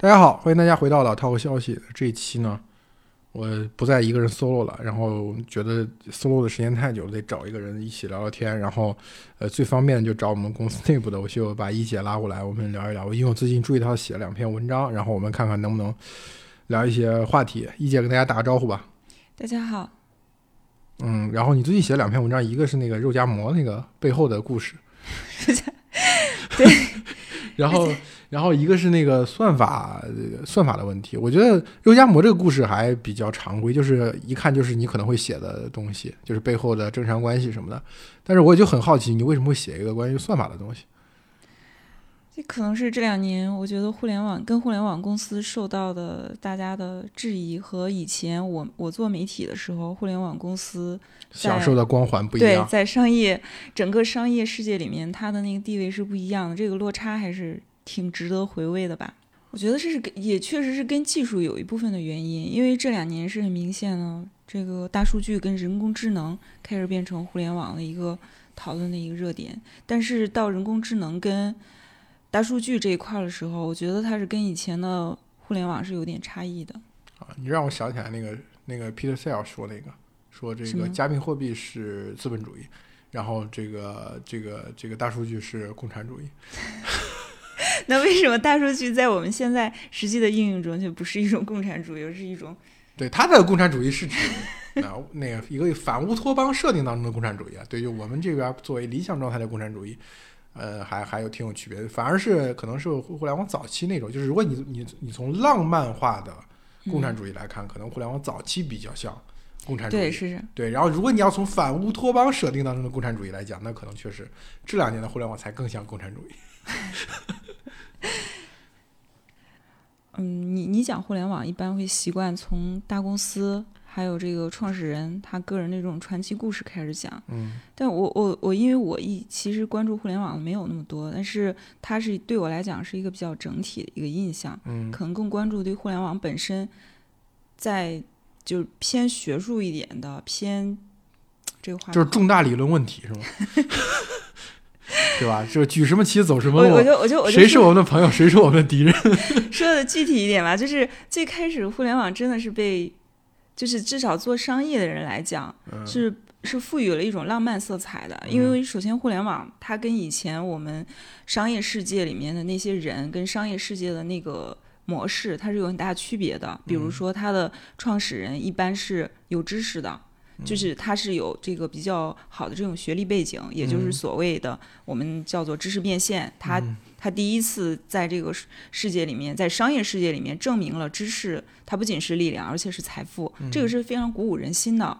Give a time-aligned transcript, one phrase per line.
[0.00, 1.76] 大家好，欢迎大家回到老套和消息。
[1.92, 2.60] 这一期呢，
[3.32, 8.56] 我不再一个人 solo 了，然后觉得 solo 的时间太久了，得找一个人一起聊聊天。
[8.60, 8.96] 然后，
[9.40, 13.12] 呃，最方便就找我们公司内部的，我就把一姐拉过来，我们聊一聊。
[13.12, 15.92] 因为我最近注意到写了两篇文章，然后我们看看能不能
[16.68, 17.68] 聊一些话题。
[17.76, 18.84] 一姐跟大家打个招呼吧。
[19.36, 19.90] 大家好。
[21.00, 24.76] 嗯，然后你最近写了两篇文章，一个是那个肉夹馍那个背后的故事。
[26.56, 26.68] 对。
[27.56, 27.88] 然后，
[28.30, 30.04] 然后一个是那个算法，
[30.44, 31.16] 算法的问题。
[31.16, 37.82] 我觉得肉夹馍这个故事还比较常规，就是一看就是你可能会写的东西，就是背后的正常关系什么的。
[38.22, 40.84] 但是我就很好奇，你为什么会写一个关于算法的东西？
[42.36, 51.00] 这可能是这两年我觉得互联网跟互联网公司受到的大家的质疑和以前我我做媒体的时候，互联网公司
[51.32, 52.64] 享受的光环不一样。
[52.64, 53.42] 对，在商业
[53.74, 56.54] 整个商业世界里面，它的那个地位是不一样的。
[56.54, 59.14] 这个落差还是挺值得回味的吧？
[59.50, 68.18] 我觉得这是也确实是跟技术有一部分的原因，因为这两年是很明显的，这个大数据跟人工智能开始变成互联网的一个
[68.54, 69.58] 讨论的一个热点。
[69.86, 71.54] 但是到人工智能跟
[72.30, 76.78] 大数据这一块的时候，我觉得它是跟以前的互联网是有点差异的。
[77.18, 78.36] 啊，你让我想起来那个
[78.66, 79.90] 那个 Peter Thiel 说那个，
[80.30, 82.60] 说这个加密货币是资本主义，
[83.12, 86.28] 然后这个这个这个大数据是共产主义。
[87.86, 92.56] 那为什么大数据在我们现在实际的应用中却不是一种共产主义，而是一种？
[92.96, 94.16] 对，它的共产主义是指
[94.82, 97.64] 啊那个一个反乌托邦设定当中的共产主义啊。
[97.68, 99.96] 对，于我们这边作为理想状态的共产主义。
[100.54, 106.34] 呃，还还有挺有区别的，反而是可能是互联网早期那种，就是如果你你你从浪漫化的
[106.90, 109.16] 共产主义来看，可能互联网早期比较像
[109.64, 110.70] 共产主义，对是是，对。
[110.70, 114.28] 然后如果你要从反乌托邦设定当中的共产主义来讲，那可能确实
[114.66, 116.32] 这两年的互联网才更像共产主义。
[120.14, 123.64] 嗯，你你讲互联网一般会习惯从大公司。
[123.90, 136.68] 还有这个创始人他个人的这种传奇故事开始讲，嗯，但我我我因为我一其实关注互联网没有那么多，但是它是对我来讲是一个比较整体的一个印象，嗯，可能更关注对互联网本身，
[137.56, 138.00] 在
[138.44, 140.78] 就是偏学术一点的偏
[141.60, 143.20] 这个话就是重大理论问题是吗？
[145.18, 145.46] 对吧？
[145.50, 148.94] 就举什么旗走什么路，我就我就我就谁是我们的朋友，谁是我们的敌人？
[149.52, 152.92] 说的具体一点吧，就是最开始互联网真的是被。
[153.56, 155.52] 就是至少做商业的人来讲，
[155.84, 156.14] 是
[156.44, 158.16] 是赋予了一种浪漫色彩的。
[158.30, 160.86] 因为首先，互联网它跟以前我们
[161.26, 166.56] 商业世界里面的那些人跟商业世界的那个模式，它是有很大区别的。
[166.68, 170.00] 比如说，它的创始人一般是有知识的。
[170.44, 176.32] 就是他是有这个比较好的这种学历背景，也就是所谓的我们叫做知识变现。
[176.38, 176.62] 他
[176.96, 178.32] 他第一次在这个
[178.70, 184.96] 世界里面，在商业世界里面证明了知识它不仅是力量，而且是财富，这个是非常鼓舞人心的。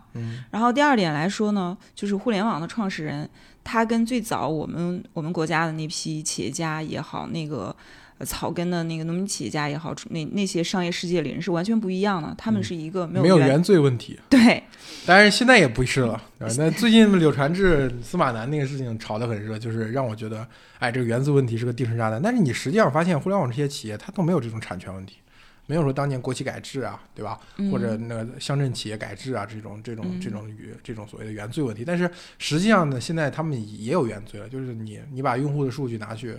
[0.50, 3.28] 然后第二点来说呢，就是互联网的创始人，
[3.62, 7.74] 他跟最早我们我们国家的那批企业家也好，那个。
[8.24, 12.34] 草根的那个农民企业家也好，那那些商业世界里人是完全不一样的。
[12.36, 14.18] 他们是一个没有没有原罪问题。
[14.28, 14.62] 对，
[15.06, 16.20] 但是现在也不是了。
[16.58, 20.46] 那最近柳传志、司马南那个事情炒得很热，就是让我觉得，
[20.78, 22.20] 哎，这个原罪问题是个定时炸弹。
[22.20, 25.18] 但是你实际上发现，互联网这些企业它都没有这种产权问题，
[25.66, 27.38] 没有说当年国企改制啊，对吧？
[27.70, 31.84] 或者那个乡镇企业改制啊这种这种这种与这种所谓的原罪问题。
[31.84, 36.36] 但是实际上呢，现在他们也有原罪了，就是你你把用户的数据拿去。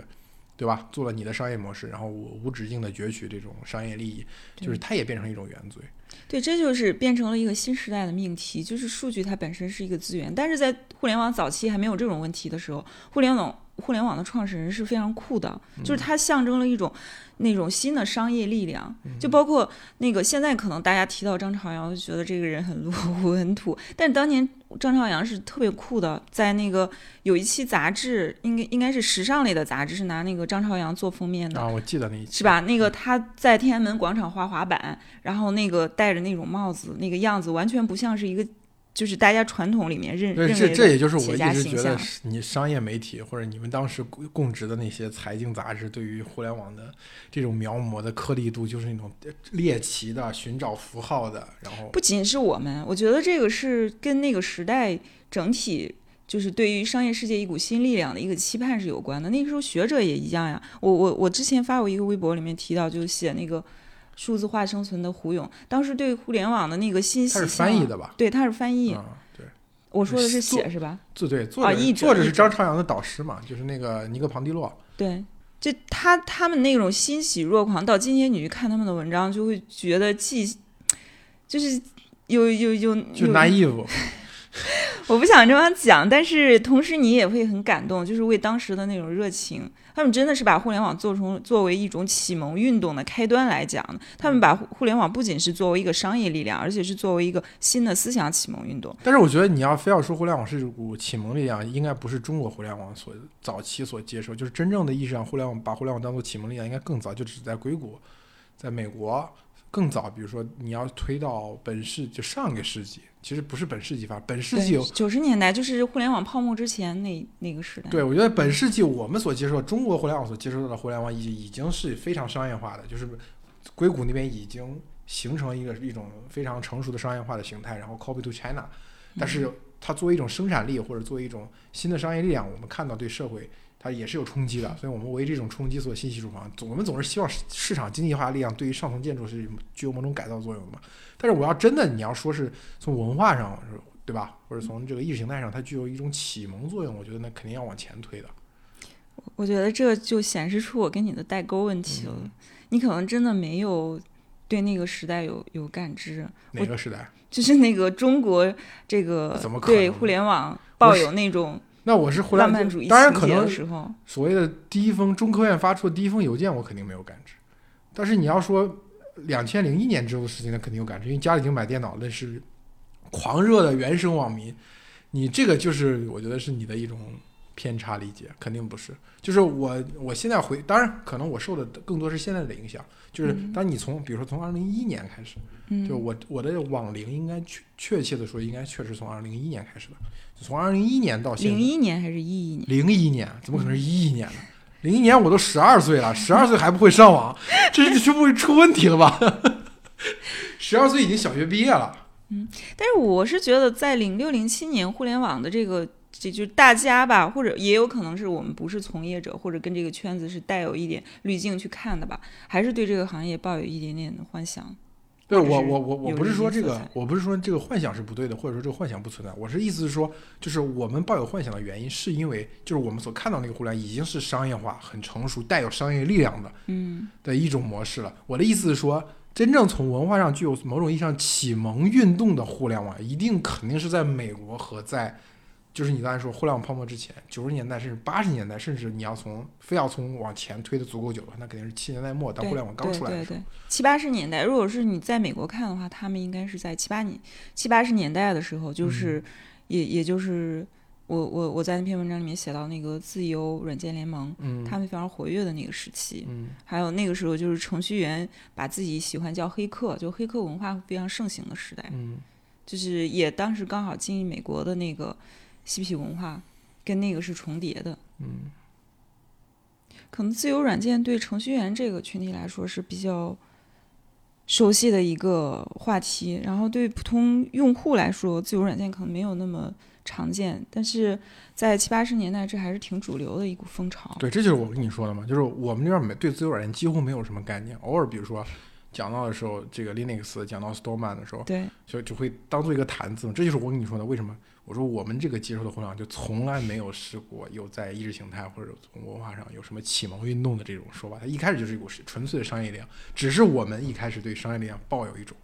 [0.60, 0.86] 对吧？
[0.92, 4.22] 做了你的商业模式，然后我无止境的攫取这种商业利益，
[4.56, 5.82] 就是它也变成一种原罪。
[6.28, 13.58] 对，这就是变成了一个新时代的命题，就是数据它本身是一个资源，但是在互联网早期还没有这种问题的时候，互联网。
[13.80, 16.92] 互联网的创始人是非常酷的，就是它象征了一种
[17.38, 19.68] 那种新的商业力量，就包括
[19.98, 22.92] 那个现在可能大家提到张朝阳，就觉得这个人很落
[23.22, 24.46] 伍、很土，但当年
[24.78, 26.88] 张朝阳是特别酷的，在那个
[27.22, 31.60] 有一期杂志，应该应该是时尚类的杂志，是拿那个张朝阳做封面的。
[31.60, 32.38] 啊，我记得那一期。
[32.38, 32.60] 是吧？
[32.60, 38.46] 那个他在天安门广场滑滑板，然后那个戴着那种帽子，那个样子完全不像是一个。
[38.92, 46.92] 就是大家传统里面认认为这这也就是我一直觉得你商业媒体或者你们当时供职的那些财经杂志对于互联网的
[47.30, 49.10] 这种描摹的颗粒度，就是那种
[49.52, 51.48] 猎奇的、寻找符号的。
[51.60, 54.98] 然后不仅是我们，我觉得这个是跟那个时代
[55.30, 55.94] 整体
[56.26, 59.30] 就是对于商业世界一股新力量的一个期盼是有关的。
[59.30, 60.60] 那个时候学者也一样呀。
[60.80, 63.64] 我我我之前发过一个微博，里面提到就写那个。
[64.20, 68.12] 数字化生存的胡勇，当时对互联网的那个信息，他是翻译的吧？
[68.18, 68.94] 对，他是翻译。
[69.34, 69.46] 对，
[69.88, 70.98] 我说的是写是吧？
[71.14, 74.70] 对对，作者作者是张朝阳的导师嘛，就是那个尼克庞蒂洛。
[74.94, 75.24] 对，
[75.58, 80.46] 就他他们那种欣喜若狂，到今天你去看他们的文章，就会觉得既
[81.48, 81.80] 就是
[82.26, 83.86] 有有有就有拿衣服，
[85.08, 94.00] 我不想这样讲，但是同时你也会很感动，就是为当时的那种热情，他们真的是把互联网做成作为一种启蒙运动的开端来讲的。
[94.18, 98.96] 他们把互互联网不仅是作为一个商业力量，而且是作为一个新的思想启蒙运动。
[99.02, 107.98] 但是我觉得你要非要说互联网是一股启蒙力量，应该不是中国互联网所早期所接受，就是真正的意义上互联网把互联网当做启蒙力量，应该更早，就只在硅谷，
[108.56, 109.28] 在美国
[109.70, 110.10] 更早。
[110.10, 117.90] 比如说你要推到本世就上个世纪，其实不是本世纪发，本世纪九十年代就是互联网泡沫之前那那个时代。
[117.90, 123.08] 对，我觉得本世纪我们所接受中国互联网所接受到的互联网已已经是非常商业化的，就是
[123.74, 128.68] 硅谷那边已经形成一个一种非常成熟的商业化的形态，然后 copy to China。
[129.18, 129.50] 但是
[129.80, 133.50] 它作为一种生产力或者作为一种新的商业力量，我们看到对社会
[133.82, 136.48] 它也是有冲击的，所以我们为这种冲击做欣喜住房。
[136.56, 140.78] 总我们总是希望市市场经济化力量对于上层建筑是具有某种改造作用的嘛。
[141.16, 143.60] 但是我要真的你要说是从文化上，
[144.04, 148.28] 对吧，或者从这个意识形态上，它具有一种启蒙作用，我觉得那肯定要往前推的。
[149.36, 152.14] 我觉得这就显示出我跟你的代沟问题了。
[152.22, 152.30] 嗯
[152.72, 154.00] 你可能真的没有
[154.46, 157.10] 对那个时代有有感知，哪个时代？
[157.28, 158.54] 就是那个中国
[158.86, 159.36] 这个
[159.66, 161.60] 对互联网抱有那种
[161.90, 163.48] 那我是互联网浪漫主义当然可能，
[164.06, 167.34] 所谓的第一封中科院发出的第一封邮件，我肯定没有感知。
[167.92, 168.76] 但是你要说
[169.16, 172.40] 两千零一年之后的事情，那肯定有感知，因为家里已经买电脑，那是
[173.10, 174.54] 狂热的原生网民。
[175.10, 176.96] 你这个就是我觉得是你的一种
[177.60, 178.94] 偏差理解，肯定不是。
[179.20, 182.82] 就是我我现在回，当然可能我受的更多是现在的影响。
[183.12, 185.36] 就是嗯当你从比如说从二零一一年开始，
[185.68, 189.96] 嗯，就我我的网龄应该确确切的说，应该确实从二零一一年开始的，
[190.40, 191.60] 就从二零一一年到现在零。
[191.66, 192.64] 一年还是一一年？
[192.66, 194.36] 零一年怎么可能是一一年呢？
[194.80, 197.36] 零一年我都十二岁了，十二岁还不会上网，
[197.74, 199.20] 这是这不会出问题了吧？
[200.58, 201.94] 十二岁已经小学毕业了，
[202.30, 214.74] 嗯但是我是觉得，在零六零七年互联网的这个，这就是大家吧，或者也有可能是我们不是从业者，或者跟这个圈子是带有一点滤镜去看的吧，还是对这个行业抱有一点点的幻想。
[215.28, 219.32] 对我我我我不是说这个我不是说这个幻想是不对的，或者说这个幻想不存在。
[219.38, 220.10] 我是意思是说，
[220.40, 228.12] 就是我们抱有幻想的原因，是因为就是我们所看到那个互联网已经是商业化、很成熟、带有商业力量的嗯的一种模式了。
[228.26, 235.16] 我的意思是说，真正从文化上具有某种意义上启蒙运动的互联网，一定肯定是在美国和在，
[235.72, 243.36] 就是你刚才说互联网泡沫之前，九十年代甚至八十年代，甚至你要从非要从往前推的足够久的话，那肯定是七十年代末到互联网刚出来的时候。
[243.36, 247.18] 对对对，七八十年代，如果是你在美国看的话，他们应该是在七八年、
[247.54, 249.22] 七八十年代的时候，嗯就是、
[249.68, 250.66] 也也就是
[251.06, 256.26] 我我我在那篇文章里面写到那个自由软件联盟，嗯他们非常活跃的那个时期。
[256.28, 262.18] 嗯还有那个时候，就是程序员把自己喜欢叫黑客，就黑客文化非常盛行的时代，嗯
[262.66, 265.16] 就是也当时刚好经历美国的那个
[265.70, 266.42] 嬉皮文化，
[266.84, 267.96] 跟那个是重叠的。
[268.18, 268.50] 嗯
[270.10, 273.36] 可能自由软件对程序员这个群体来说是比较
[274.48, 279.72] 熟悉的一个话题，然后对普通用户来说，自由软件可能没有那么
[280.04, 281.16] 常见，但是
[281.54, 284.16] 在七八十年代，这还是挺主流的一股风潮。
[284.18, 288.44] 对，这就是我跟你说的嘛，就是我们这边没对自由软件几乎没有什么概念，偶尔比如说
[288.90, 293.32] 讲到的时候，这个 Linux 讲到 Storman 的时候，对，就就会当做一个谈资嘛。
[293.32, 294.36] 这就是我跟你说的，为什么
[294.70, 305.36] 我说我们这个接受的互联网就从来没有试过有在意识形态或者从文化上有什么启蒙运动的这种说法，它一开始就是一股纯粹的商业力量，只是我们一开始对商业力量抱有一种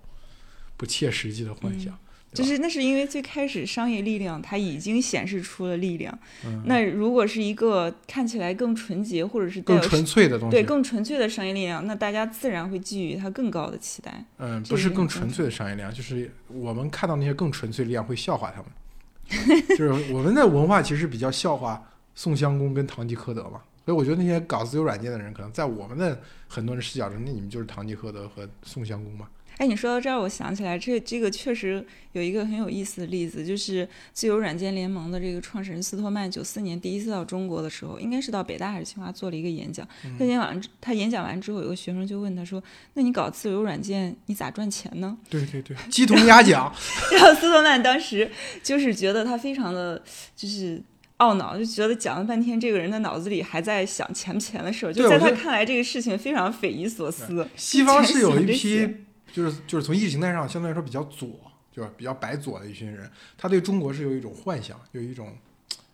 [0.77, 1.99] 不切实际的幻想。
[2.33, 14.25] 就是那是因为最开始商业力量它已经显示出了力量，嗯那如果是一个看起来更纯洁或者是更纯粹的东西，对更纯粹的商业力量，那大家自然会寄予它更高的期待。
[14.39, 18.67] 嗯，不是更纯粹的商业力量，就是我们看到那些更纯粹的力量会笑话他们，
[19.71, 21.83] 就是我们的文化其实比较笑话
[22.15, 29.29] 宋襄公跟堂吉诃德嘛，所以我觉得那些搞自由软件的人，可能在我们的很多人视角中，那你们就是堂吉诃德和宋襄公嘛。
[29.59, 39.87] 哎，你说到这儿，我想起来，这这个确实有一个很有意思的例子，就是自由软件联盟的这个创始人斯托曼，九四年第一次到中国的时候，应该是到北大还是清华做了一个演讲。
[40.19, 42.63] 那天晚上，他演讲完之后，有个学生就问他说
[42.95, 46.71] ：“那你搞自由软件，你咋赚钱呢 对对对，鸡同鸭讲，？”
[47.15, 48.29] 然后斯托曼当时
[48.65, 50.03] 就是觉得他非常的
[50.35, 50.83] 就是。
[51.19, 57.47] 懊恼，就觉得讲了半天，这个人的脑子里还在想钱不钱的事儿，就在他看来，这个事情非常匪夷所思。
[57.57, 58.87] 西方是有一批，
[59.33, 61.29] 就是就是从意识形态上相对来说比较左，
[61.73, 65.37] 就是比较白左的一群人，他对中国是有一种幻想，有一种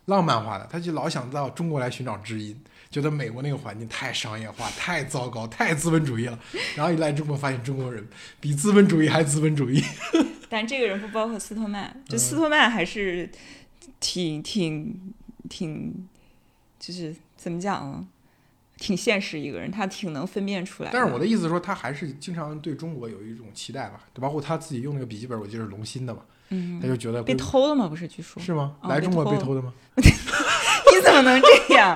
[0.05, 2.59] 浪漫化的，他就老想到中国来寻找知音。
[2.91, 6.37] 觉得美国那个环境太商业化、太糟糕、太资本主义了。
[6.75, 8.07] 然后一来中国，发现中国人
[8.39, 9.83] 比资本主义还资本主义。
[10.47, 13.27] 但这个人不包括斯托曼，就斯托曼还是
[14.03, 15.13] 挺挺
[15.49, 16.07] 挺，
[16.77, 18.05] 就是怎么讲啊？
[18.77, 20.89] 挺现实一个人，他挺能分辨出来。
[20.91, 27.87] 但是我的意思说，他还是经常对中国有一种期待吧，包括他自己用那个笔记本，我记得是龙芯的嘛，嗯，他就觉得被偷了吗？
[27.87, 28.75] 不是，据说是吗？
[28.81, 29.73] 哦来中国被偷被偷的吗？
[29.95, 31.95] 你怎么能这样？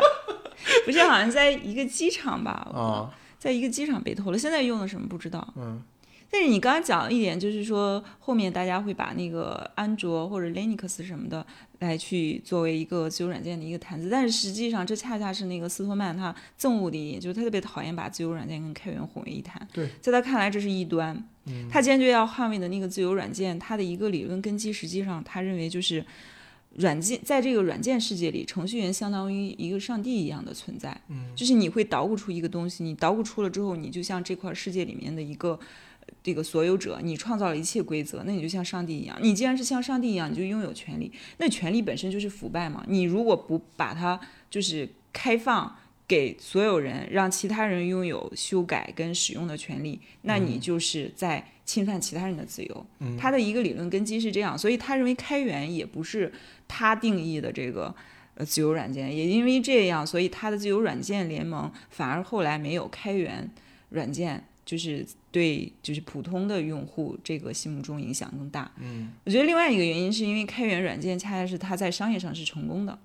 [0.86, 2.52] 不是，好像在一个机场吧？
[2.74, 5.46] 啊，在一个机场被偷了，现在用的什么不知道。
[5.58, 5.84] 嗯
[6.30, 11.46] 但是你刚刚讲了一点，就是说后面大家会把那个安卓或者 Linux 什么的
[11.80, 19.68] 来去作为一个自由软件的一个谈资，但是实际上这恰恰是那个斯托曼他憎恶的一点，就是他特别讨厌把自由软件跟开源混为一谈。
[19.72, 21.16] 对，在他看来这是异端。
[21.50, 26.06] 嗯他坚决要捍卫的那个自由软件，它的一个理论根基，实际上他认为就是
[26.76, 31.00] 软件在这个软件世界里，程序员相当于一个上帝一样的存在。
[31.08, 35.58] 嗯就是你会捣鼓出一个东西，你捣鼓出了之后，你就像这块世界里面的一个呃
[36.24, 39.18] 这个所有者，你创造了一切规则，那你就像上帝一样。
[39.22, 42.84] 你既然是像上帝一样，你就拥有权利，那权利本身就是腐败嘛。
[42.88, 45.76] 你如果不把它就是开放
[46.08, 52.86] 给所有人，让其他人拥有修改跟使用的权利，那你就是在侵犯其他人的自由。
[53.00, 56.32] 嗯他的一个理论根基是这样，所以他认为开源也不是
[56.68, 57.94] 他定义的这个
[58.36, 63.50] 呃自由软件，也因为这样，所以他的自由软件联盟反而后来没有开源
[63.90, 68.70] 软件，就是对就是普通的用户这个心目中影响更大。
[68.78, 73.00] 嗯我觉得另外一个原因是因为开源软件恰恰是它在商业上是成功的。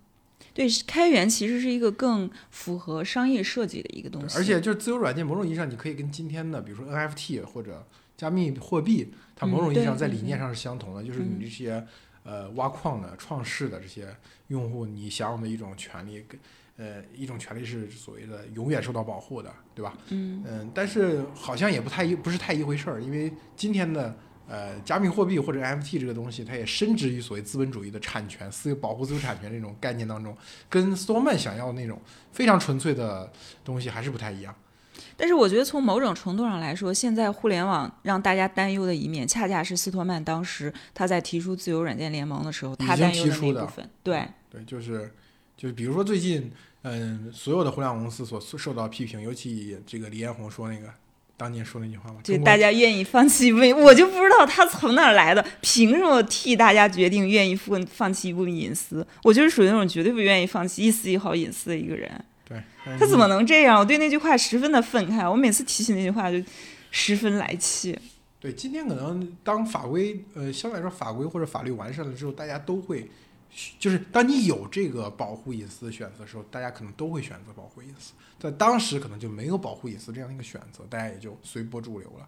[0.52, 11.87] 对，开源其实是一个更符合商业设计的一个东西，而且就是自由软件，某种意义上你可以跟今天的，比如说 NFT 或者加密货币，它某种意义上在理念上是相同的，就是嗯你这些
[12.25, 14.14] 呃挖矿的、创世的这些
[14.49, 16.38] 用户，你享有的一种权利，跟
[16.82, 19.96] 呃一种权利是所谓的永远受到保护的，对吧？
[20.08, 24.16] 嗯嗯，但是好像也不太一不是太一回事儿，因为今天的
[24.48, 30.36] 呃加密货币或者 NFT 这个东西，它也深植于所谓资本主义的产权、私有保护自由产权这种概念当中，
[30.68, 32.00] 跟斯托曼想要的那种
[32.32, 33.30] 非常纯粹的
[33.64, 34.52] 东西还是不太一样。
[35.16, 43.90] 但是我觉得从某种程度上来说，现在互联网让大家担忧的一面，恰恰是斯托曼当时他在提出自由软件联盟的时候，他担忧提出的那部分。
[44.02, 45.10] 对，对，就是
[45.56, 46.50] 就是比如说最近，
[46.82, 50.88] 嗯，所有的互联网公司所受到批评，尤其这个李彦宏说那个
[51.36, 59.06] 当年说那句话嘛，就大家愿意放弃为，我就不知道他从哪儿来的，凭什么替大家决定愿意放放弃一部分隐私？
[59.22, 62.10] 我就是属于那种绝对不愿意放弃一丝一毫隐私的一个人。
[62.48, 62.60] 对，
[62.98, 63.78] 他怎么能这样？
[63.78, 66.42] 我对那句话十分的愤慨，我每次提起那句话就
[66.90, 67.98] 十分来气。
[68.40, 73.08] 对，今天可能当法规呃相对来说法规或者法律完善了之后，大家都会，
[73.78, 78.12] 就是当你有这个保护隐私的选择的时候，大家可能都会选择保护隐私。
[78.38, 82.26] 在当时可能就没有保护隐私这样的一个选择，大家也就随波逐流了。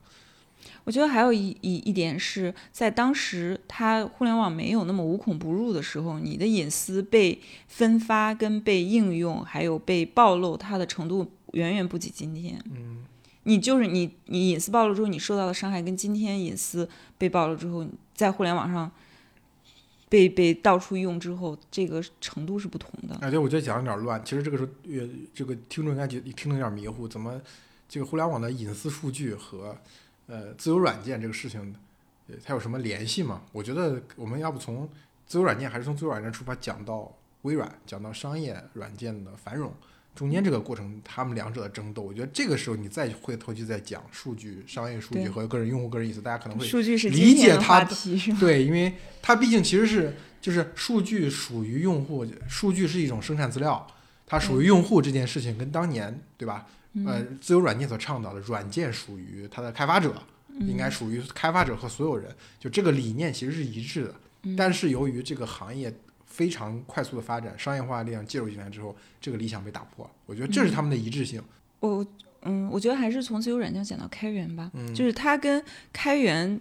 [0.85, 12.59] 我觉得还有一一一点是在当时，它互联网没有那么无孔不入的时候，你的隐私被分发、跟被应用，还有被暴露，它的程度远远不及今天。
[12.71, 13.05] 嗯，
[13.43, 16.89] 你就是你，你隐私暴露之后，你受到的伤害跟今天隐私
[17.19, 18.91] 被暴露之后，在互联网上
[20.15, 23.19] 被被到处用之后，这个程度是不同的。
[23.21, 24.25] 而且我觉得讲的有点乱。
[24.25, 27.43] 其实这个时候，呃，这个听众应该觉听得有点迷糊，怎么
[27.89, 29.77] 这个互联网的隐私数据和
[30.29, 31.75] 呃自由软件这个事情，
[32.29, 33.43] 呃它有什么联系吗？
[33.51, 34.89] 我觉得我们要不从
[35.27, 39.73] 自由软件还是从自由软件出发，讲到微软，讲到商业软件的繁荣。
[40.15, 46.65] 中间这个过程，他们两者的争斗，我觉得这个时候你再回头去再讲数据、商业数据和个人用户个人隐私，大家可能会
[47.11, 47.85] 理解它？
[48.39, 53.87] 对，因为它毕竟其实是就是数据属于用户，数据是一种生产资料，
[54.27, 56.67] 它属于用户这件事情跟当年对吧？
[57.05, 60.15] 呃，自由软件所倡导的软件属于它的开发者，
[60.61, 64.15] 应该属于开发者和所有人，就这个理念其实是一致的。
[64.57, 65.93] 但是由于这个行业
[66.35, 70.11] 非常快速的发展，商业化力量介入进来之后，这个理想被打破。
[70.27, 71.41] 我觉得这是他们的一致性。
[71.79, 72.05] 我
[72.43, 76.61] 嗯，我觉得还是从自由软件讲到开源吧，嗯就是它跟开源。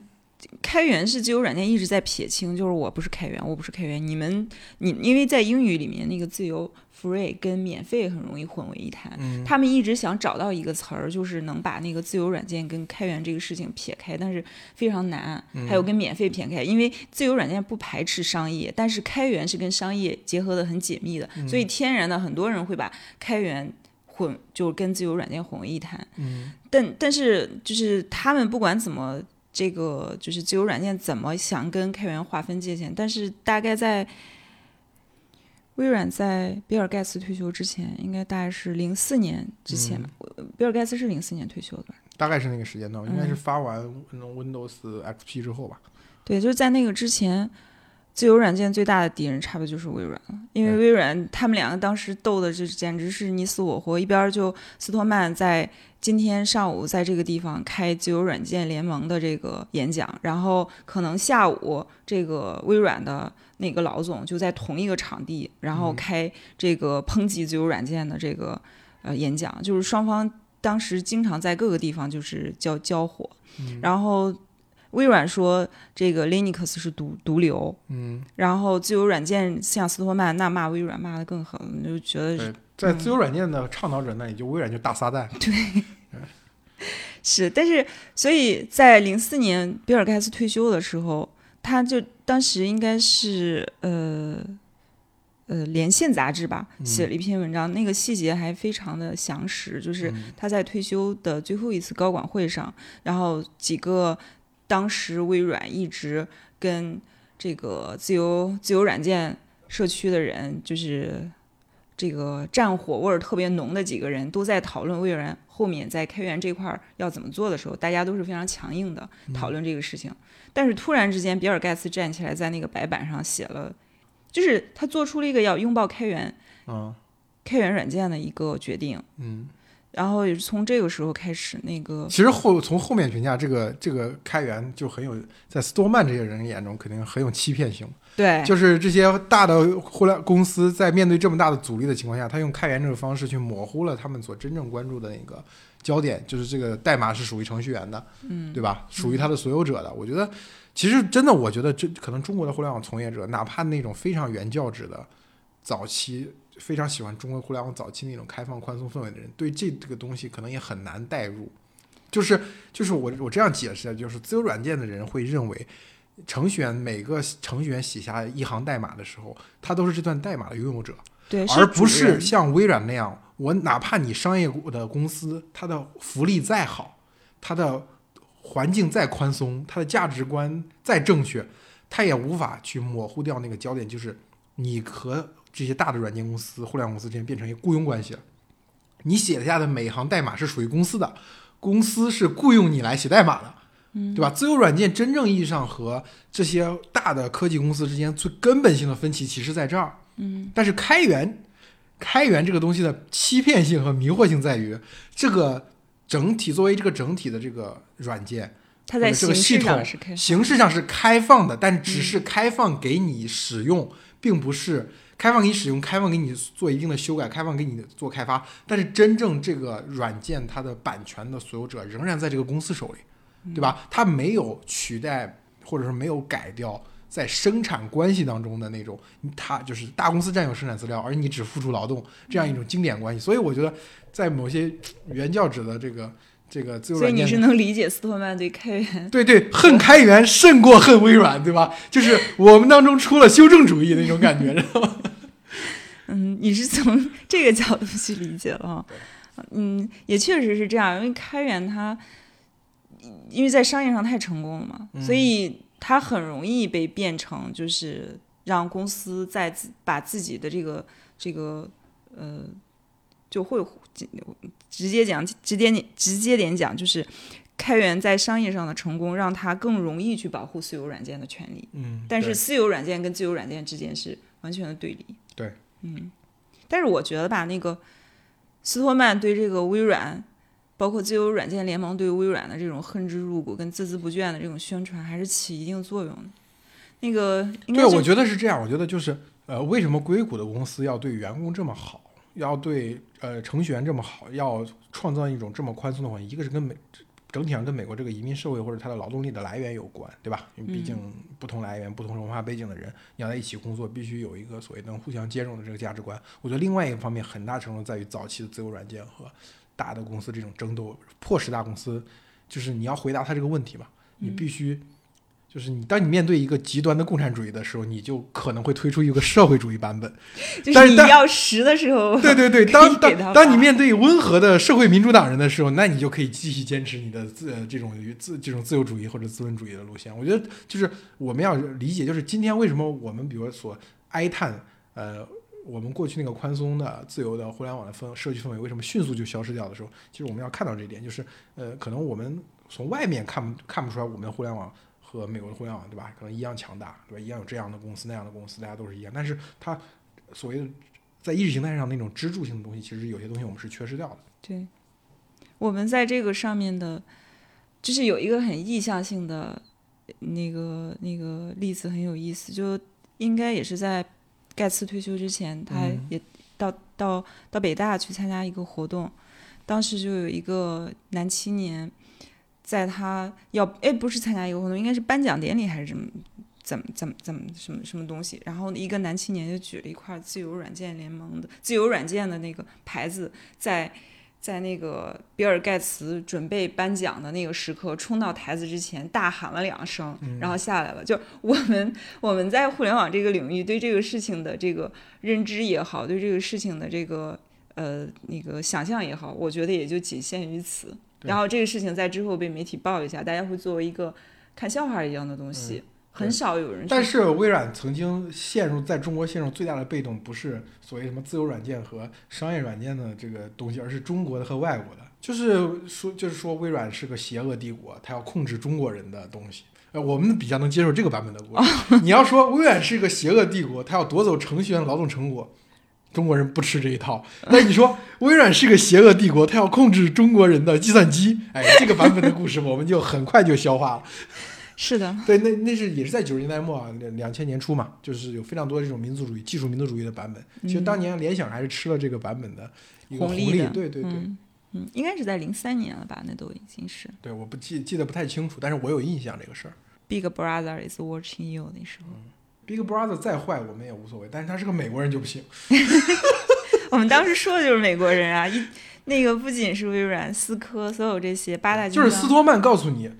[0.62, 4.06] 开源是自由软件一直在撇清，就是我不是开源，我不是开源。
[4.06, 4.46] 你们，
[4.80, 6.70] 你因为在英语里面那个自由
[7.04, 14.44] free 跟免费很容易混为一谈，嗯他们一直想找到一个词儿，就是能把那个自由软件跟开源这个事情撇开，但是
[14.76, 15.44] 非常难。
[15.68, 23.72] 还有跟免费撇开，因为自由软件不排斥商业，但是开源是跟商业结合的很紧密的，所以天然的很多人会把开源
[24.06, 26.08] 混就跟自由软件混为一谈。
[26.18, 34.08] 嗯但但是就是他们不管怎么这个就是自由软件怎么想跟开源划分界限，但是大概在
[35.76, 40.10] 微软在比尔盖茨退休之前，应该大概是零四年之前吧。
[40.58, 41.96] 比尔盖茨是零四年退休的吧？
[42.16, 45.80] 大概是那个时间段，应该是嗯发完 Windows XP 之后吧。
[46.24, 47.50] 对，就是在那个之前，
[48.14, 55.68] 自由软件最大的敌人差不多就是微软了，因为微软他们两个当时斗的这简直是你死我活，一边儿就斯托曼在
[56.00, 65.96] 今天上午在这个地方开自由软件联盟的这个演讲，然后可能下午这个微软的那个老总就在同一个场地，然后嗯。
[65.96, 68.60] 开这个抨击自由软件的这个
[69.04, 70.30] 呃演讲，就是双方
[70.60, 73.30] 当时经常在各个地方就是交交火，
[73.60, 73.80] 嗯。
[73.82, 74.34] 然后
[74.92, 85.28] 微软说这个 Linux 是毒毒瘤，嗯，然后自由软件像斯托曼那骂微软骂得更狠，就觉得对，在自由软件的倡导者那里，就微软就大撒旦。
[85.40, 85.84] 对。
[87.24, 91.30] 是，但是所以在零四年比尔盖茨退休的时候，
[91.64, 94.38] 他就当时应该是呃
[95.48, 100.26] 呃连线杂志吧嗯写了一篇文章，那个细节还非常的详实，就是嗯。
[100.38, 104.16] 他在退休的最后一次高管会上，然后几个
[104.68, 106.28] 当时微软一直
[106.60, 107.02] 跟
[107.40, 109.36] 这个自由自由软件
[109.68, 111.30] 社区的人，就是
[112.04, 120.14] 这个战火味儿特别浓的几个人，都在讨论微软后面在开源这块儿要怎么做的时候，大家都是非常强硬的讨论这个事情。
[120.52, 123.74] 但是突然之间，比尔盖茨站起来，在那个白板上写了，
[124.30, 126.36] 就是他做出了一个要拥抱开源、
[126.68, 126.94] 嗯
[127.46, 129.02] 开源软件的一个决定。
[129.16, 129.48] 嗯，
[129.94, 135.16] 然后也是从这个时候开始，那个其实后从后面评价，这个这个开源就很有，
[135.48, 137.88] 在斯多曼这些人眼中肯定很有欺骗性。
[138.16, 145.44] 对，就是这些大的互联公司在面对这么大的阻力的情况下，他用开源这个方式去模糊了他们所真正关注的那个
[145.82, 148.86] 焦点，就是这个代码是属于程序员的，嗯，对吧？
[148.90, 149.92] 属于他的所有者的。
[149.94, 150.30] 我觉得，
[150.74, 155.06] 其实真的，我觉得这可能中国的互联网从业者，哪怕那种非常原教旨的
[155.62, 156.32] 早期。
[156.58, 161.52] 非常喜欢中国互联网早期那种开放宽松氛围的人，对这这个东西可能也很难代入。
[162.12, 162.40] 就是
[162.72, 165.68] 就是我我这样解释，就是自由软件的人会认为，
[166.28, 170.94] 程序员每个程序员写下一行代码的时候，他都是这段代码的拥有者，
[171.28, 177.00] 对，而不是像微软那样，我哪怕你商业的公司，它的福利再好，
[177.42, 177.88] 它的
[178.44, 181.44] 环境再宽松，它的价值观再正确，
[181.90, 184.16] 它也无法去模糊掉那个焦点，就是
[184.56, 188.20] 你和这些大的软件公司、互联网公司之间变成一个雇佣关系了。
[189.04, 191.14] 你写下的每一行代码是属于公司的，
[191.60, 193.54] 公司是雇佣你来写代码的，
[193.94, 194.30] 嗯对吧？
[194.30, 199.98] 自由软件真正意义上和这些大的科技公司之间最根本性的分歧，其实在这儿。
[200.16, 201.44] 嗯，但是开源，
[202.00, 204.78] 开源这个东西的欺骗性和迷惑性在于，
[205.14, 205.68] 这个
[206.08, 208.56] 整体作为这个整体的这个软件，
[208.88, 209.84] 它在这个形系统
[210.16, 213.92] 形式上是开放的，但只嗯是开放给你使用，
[214.24, 218.42] 并不是开放给你使用，开放给你做一定的修改，开放给你做开发。
[218.66, 223.00] 但是真正这个软件它的版权的所有者仍然在这个公司手里，
[223.44, 223.86] 嗯对吧？
[223.92, 226.82] 它没有取代，或者说没有改掉。
[227.10, 229.00] 在生产关系当中的那种，
[229.36, 233.20] 它就是大公司占有生产资料，而你只付出劳动这样一种经典关系。
[233.20, 233.72] 所以我觉得，
[234.12, 234.74] 在某些
[235.06, 236.12] 原教旨的这个
[236.54, 241.74] 这个自由所以你是能理解斯托曼对开源，对对，恨开源胜过恨微软，对吧？
[241.90, 244.98] 就是我们当中出了修正主义那种感觉， 知道吗？
[246.10, 248.86] 嗯，你是从这个角度去理解了哈。
[249.50, 251.98] 嗯，也确实是这样，因为开源它
[253.32, 260.86] 因为在商业上太成功了嘛，嗯所以它很容易被变成就是让公司在自把自己的这个
[261.18, 261.68] 这个
[262.16, 262.42] 呃，
[263.34, 263.66] 就会
[264.70, 267.04] 直接讲直接点直接点讲，就是
[267.58, 271.68] 开源在商业上的成功，让它更容易去保护私有软件的权利。
[271.72, 275.04] 嗯，但是对私有软件跟自由软件之间是完全的对立。
[275.36, 276.12] 对，嗯，
[276.68, 277.76] 但是我觉得吧，那个
[278.62, 280.24] 斯托曼对这个微软，
[280.78, 286.30] 包括自由软件联盟对微软的这种恨之入骨跟孜孜不倦的这种宣传，还是起一定作用的。
[287.00, 288.62] 那个应该对，我觉得是这样。
[288.62, 289.18] 我觉得就是
[289.48, 292.00] 呃，为什么硅谷的公司要对员工这么好，
[292.36, 296.30] 要对呃程序员这么好，要创造一种这么宽松的环境？
[296.30, 296.76] 一个是跟美
[297.32, 300.50] 整体上跟美国这个移民社会或者它的劳动力的来源有关，对吧？
[300.58, 300.98] 因为毕竟
[301.40, 306.22] 不同来源、不同文化背景的人，你要在一起工作，必须有一个所谓能互相兼容的这个价值观。
[306.42, 309.26] 我觉得另外一个方面，很大程度在于早期的自由软件和
[309.78, 312.06] 大的公司这种争斗，迫使大公司
[312.50, 314.80] 就是你要回答他这个问题嘛，你必须。
[315.54, 320.12] 就是你，当你面对一个极端的共产主义的时候，你就可能会推出一个社会主义版本。
[320.64, 330.18] 就是你但是但要实的时候，对对对，当当当你面对温和的社会民主党人的时候，那你就可以继续坚持你的自呃这种自这种自由主义或者资本主义的路线。
[330.18, 330.90] 我觉得就是
[331.20, 333.78] 我们要理解，就是今天为什么我们比如说
[334.10, 334.60] 哀叹
[334.96, 335.24] 呃
[335.68, 344.74] 我们过去那个宽松的、自由的互联网的氛社区氛围为什么迅速就消失掉的时候，其实我们要看到这一点，就是呃，可能我们从外面看不看不出来，我们的互联网
[345.14, 346.12] 和美国的互联网，对吧？
[346.18, 347.20] 可能一样强大，对吧？
[347.24, 349.80] 一样有这样的公司、那样的公司，大家都是一样，但是它
[350.34, 350.68] 所谓的
[351.22, 354.18] 在意识形态上那种支柱性的东西，其实有些东西我们是缺失掉的。
[354.42, 354.66] 对，
[355.60, 357.02] 我们在这个上面的，
[357.82, 359.62] 就是有一个很意向性的
[360.20, 362.80] 那个那个例子很有意思，就
[363.20, 364.04] 应该也是在
[364.56, 366.20] 盖茨退休之前，他嗯也
[366.58, 369.10] 到、到到北大去参加一个活动，
[369.66, 371.90] 当时就有一个男青年，
[372.64, 376.08] 在他要哎不是参加一个活动，应该是颁奖典礼还是什么
[376.64, 383.92] 怎么怎么怎么什么什么东西，然后一个男青年就举了一块自由软件联盟的自由软件的那个牌子，在
[384.40, 391.04] 在那个比尔盖茨准备颁奖的那个时刻，冲到台子之前大喊了两声，然后下来了。
[391.04, 397.40] 就我们我们在互联网这个领域对这个事情的这个认知也好，对这个事情的这个
[397.76, 400.96] 呃那个想象也好，我觉得也就仅限于此。
[401.24, 404.14] 对然后这个事情在之后被媒体报一下，大家会作为一个
[404.56, 406.86] 看笑话一样的东西，很少有人。
[406.88, 415.02] 但是微软曾经陷入在中国陷入最大的被动，不是所谓什么自由软件和商业软件的这个东西，而是中国的和外国的。
[415.22, 419.64] 就是说，就是说微软是个邪恶帝国，它要控制中国人的东西。
[419.94, 422.00] 呃，我们比较能接受这个版本的故事。
[422.04, 425.50] 你要说微软是一个邪恶帝国，它要夺走程序员劳动成果，
[426.14, 427.26] 中国人不吃这一套。
[427.50, 434.04] 但你说微软是个邪恶帝国，它要控制中国人的计算机，哎，这个版本的故事 我们就很快就消化了。
[434.76, 440.44] 是的，对，那那是也是在九十年代末啊，两两千年初嘛，就是有非常多这种民族主义、技术民族主义的版本。
[440.64, 442.70] 其实当年联想还是吃了这个版本的
[443.08, 444.38] 一个红利的，对对对、嗯
[444.72, 446.24] 嗯，应该是在零三年了吧？
[446.26, 449.74] 那都已经是对，我不记记得不太清楚，但是我有印象这个事儿。
[450.08, 452.08] Big Brother is watching you 那时候。
[452.66, 455.44] Big Brother 再坏我们也无所谓，但是他是个美国人就不行。
[456.92, 458.66] 我们当时说的就是美国人啊，一
[459.06, 463.12] 那个不仅是微软、思科，所有这些八大就是斯托曼告诉你，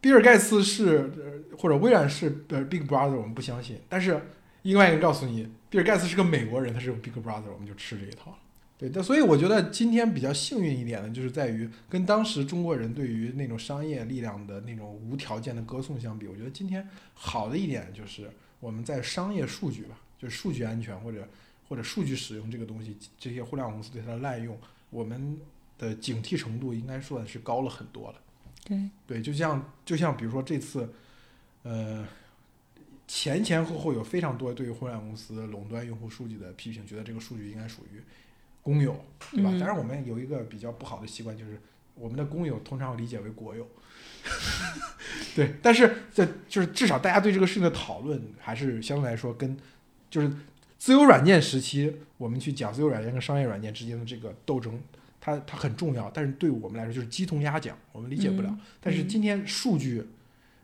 [0.00, 3.80] 比尔盖茨是呃或者微软是呃 Big Brother，我们不相信。
[3.88, 4.20] 但是
[4.62, 8.36] 另外一个告诉你，比尔盖茨是个美国人，他是 Big Brother，我们就吃这一套了。
[8.78, 18.30] 对，但所以我觉得今天比较幸运一点的，就是在于跟当时中国人对于那种商业力量的那种无条件的歌颂相比，我觉得今天好的一点就是
[18.62, 21.26] 我们在商业数据吧，就是数据安全或者
[21.68, 24.56] 或者数据使用这个东西，这些互联网公司对它的滥用，
[24.90, 25.36] 我们
[25.76, 28.20] 的警惕程度应该算是高了很多了。
[28.62, 30.88] 对，对，就像就像比如说这次，
[31.64, 32.06] 呃，
[33.08, 38.00] 前前后后有非常多对于互联网公司垄断用户数据的批评，觉得这个数据应该属于
[38.62, 38.92] 公有，
[39.32, 39.50] 对吧？
[39.52, 41.60] 嗯当然，我们有一个比较不好的习惯，就是
[41.96, 43.66] 我们的公有通常理解为国有。
[45.34, 49.56] 对，但是这就是至少大家对这个事情的讨论，还是相对来说跟
[50.10, 50.30] 就是
[50.78, 54.78] 自由软件时期，我们去讲自由软件跟商业软件之间的这个斗争，
[55.20, 58.48] 它它很重要，但是对我们来说就是鸡同鸭讲，我们理解不了。
[58.50, 60.04] 嗯但是今天数据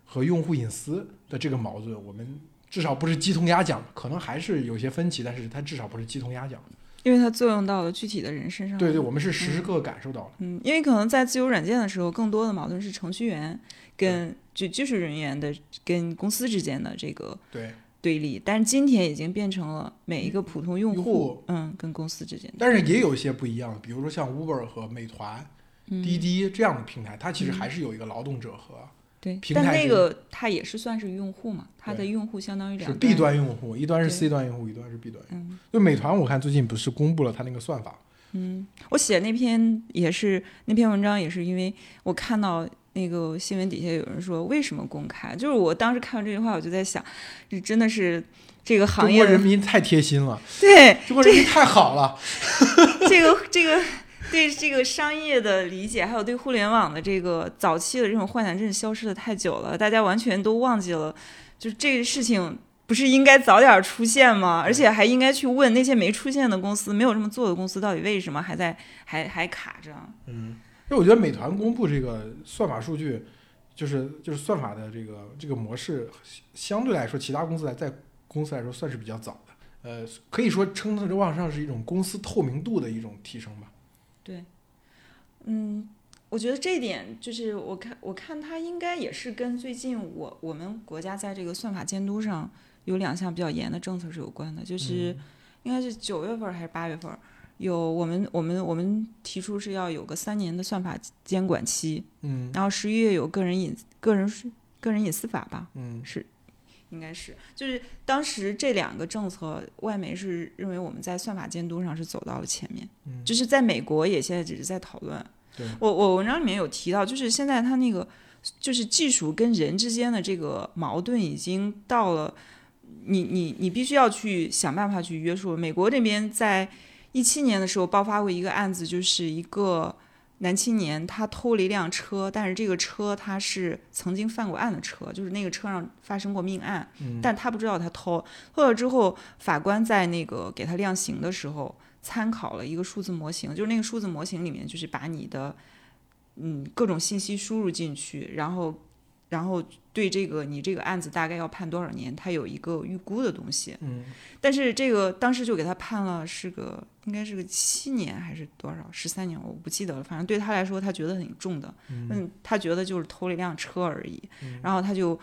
[0.04, 6.62] 和用户隐私的这个矛盾，我们至少不是鸡同鸭讲，可能还是有些分歧，但是它至少不是鸡同鸭讲。
[7.04, 8.76] 因为它作用到了具体的人身上。
[8.78, 10.32] 对对，我们是时时刻刻感受到了。
[10.38, 13.58] 嗯，因为可能在自由软件的时候，更多的矛盾是程序员
[13.96, 22.56] 跟就技术人员的跟公司之间的这个对，对立，但是今天已经变成了每一个普通用用户嗯，跟公司之间的。
[22.58, 25.44] 但是也有一些不一样，比如说像 Uber 和美团、
[25.90, 28.74] 嗯滴滴这样的平台，它其实还是有一个劳动者和
[29.20, 35.22] 对，但那个它也是算是用户嘛，它的用户相当于两是 B 端用户，一端是 C 端用户，一端是 B 端。
[35.30, 37.98] 嗯就美团，我看最近不是公布了它那个算法，
[38.32, 47.04] 嗯，我写那篇也是那篇文章，也是因为我看到那个新闻底下有人说为什么公开，就是我当时看到这句话，我就在想，
[47.48, 48.22] 这真的是
[48.64, 52.16] 这个行中国人业民太贴心了，对中国人民太好了。
[53.08, 53.82] 这个这个
[54.30, 61.14] 对这个商业的理解，还有对互联网的这个早期的这种幻想，真是消失的太久了，大家完全都忘记了，
[61.58, 62.58] 就这个事情。
[62.88, 64.62] 不是应该早点出现吗？
[64.64, 69.92] 而且还应该去问那些没出现的公司、没有这么做的公司，到底为什么还在还还卡着？
[70.24, 70.56] 嗯，
[70.88, 73.26] 因为我觉得美团公布这个算法数据，
[73.74, 76.08] 就是就是算法的这个这个模式，
[76.54, 77.92] 相对来说，其他公司来在
[78.26, 79.52] 公司来说算是比较早的。
[79.82, 83.66] 呃，可以说称得上上是一种公司透明度的一种提升吧。
[85.44, 85.88] 嗯，
[86.28, 92.50] 我觉得这一点就是我看我看它应该也是跟最近我我们国家在这个算法监督上
[92.84, 95.16] 有两项比较严的政策是有关的，就是
[95.62, 97.18] 应该是九月份还是八月份儿，
[97.58, 102.50] 有我们我们我们提出是要有个三年的算法监管期，嗯。
[102.52, 104.30] 然后十一月有个人隐个人
[104.80, 106.02] 个人隐私法吧，嗯。
[106.04, 106.24] 是
[106.90, 115.24] 应该是，就是当时这两个政策，外媒是认为我们在算法监督上是走到了前面，嗯就是在美国也现在只是在讨论。
[115.56, 118.06] 对我我文章里面有提到，就是现在它那个
[118.58, 122.32] 就是技术跟人之间的这个矛盾已经到了，
[123.04, 125.56] 你你你必须要去想办法去约束。
[125.56, 126.68] 美国这边在
[127.12, 129.94] 一七年的时候爆发过一个案子，就是一个。
[130.38, 138.24] 男青年他偷了一辆车，但是这个车他是曾经犯过案的车，就是那个车上发生过命案，嗯但他不知道他偷。
[138.54, 145.56] 偷了之后，法官在那个给他量刑的时候，参考了一个数字模型，就是那个数字模型里面就是把你的
[146.36, 148.72] 嗯各种信息输入进去，然后
[149.28, 149.62] 然后
[149.92, 153.76] 对这个你这个案子大概要判多少年，他有一个预估的东西。
[153.80, 154.04] 嗯
[154.40, 160.02] 但是这个当时就给他判了是个应该是个七年还是多少十三年，我不记得了。
[160.02, 161.74] 反正对他来说，他觉得很重的。
[161.90, 164.22] 嗯，他觉得就是偷了一辆车而已，
[164.62, 165.18] 然后他就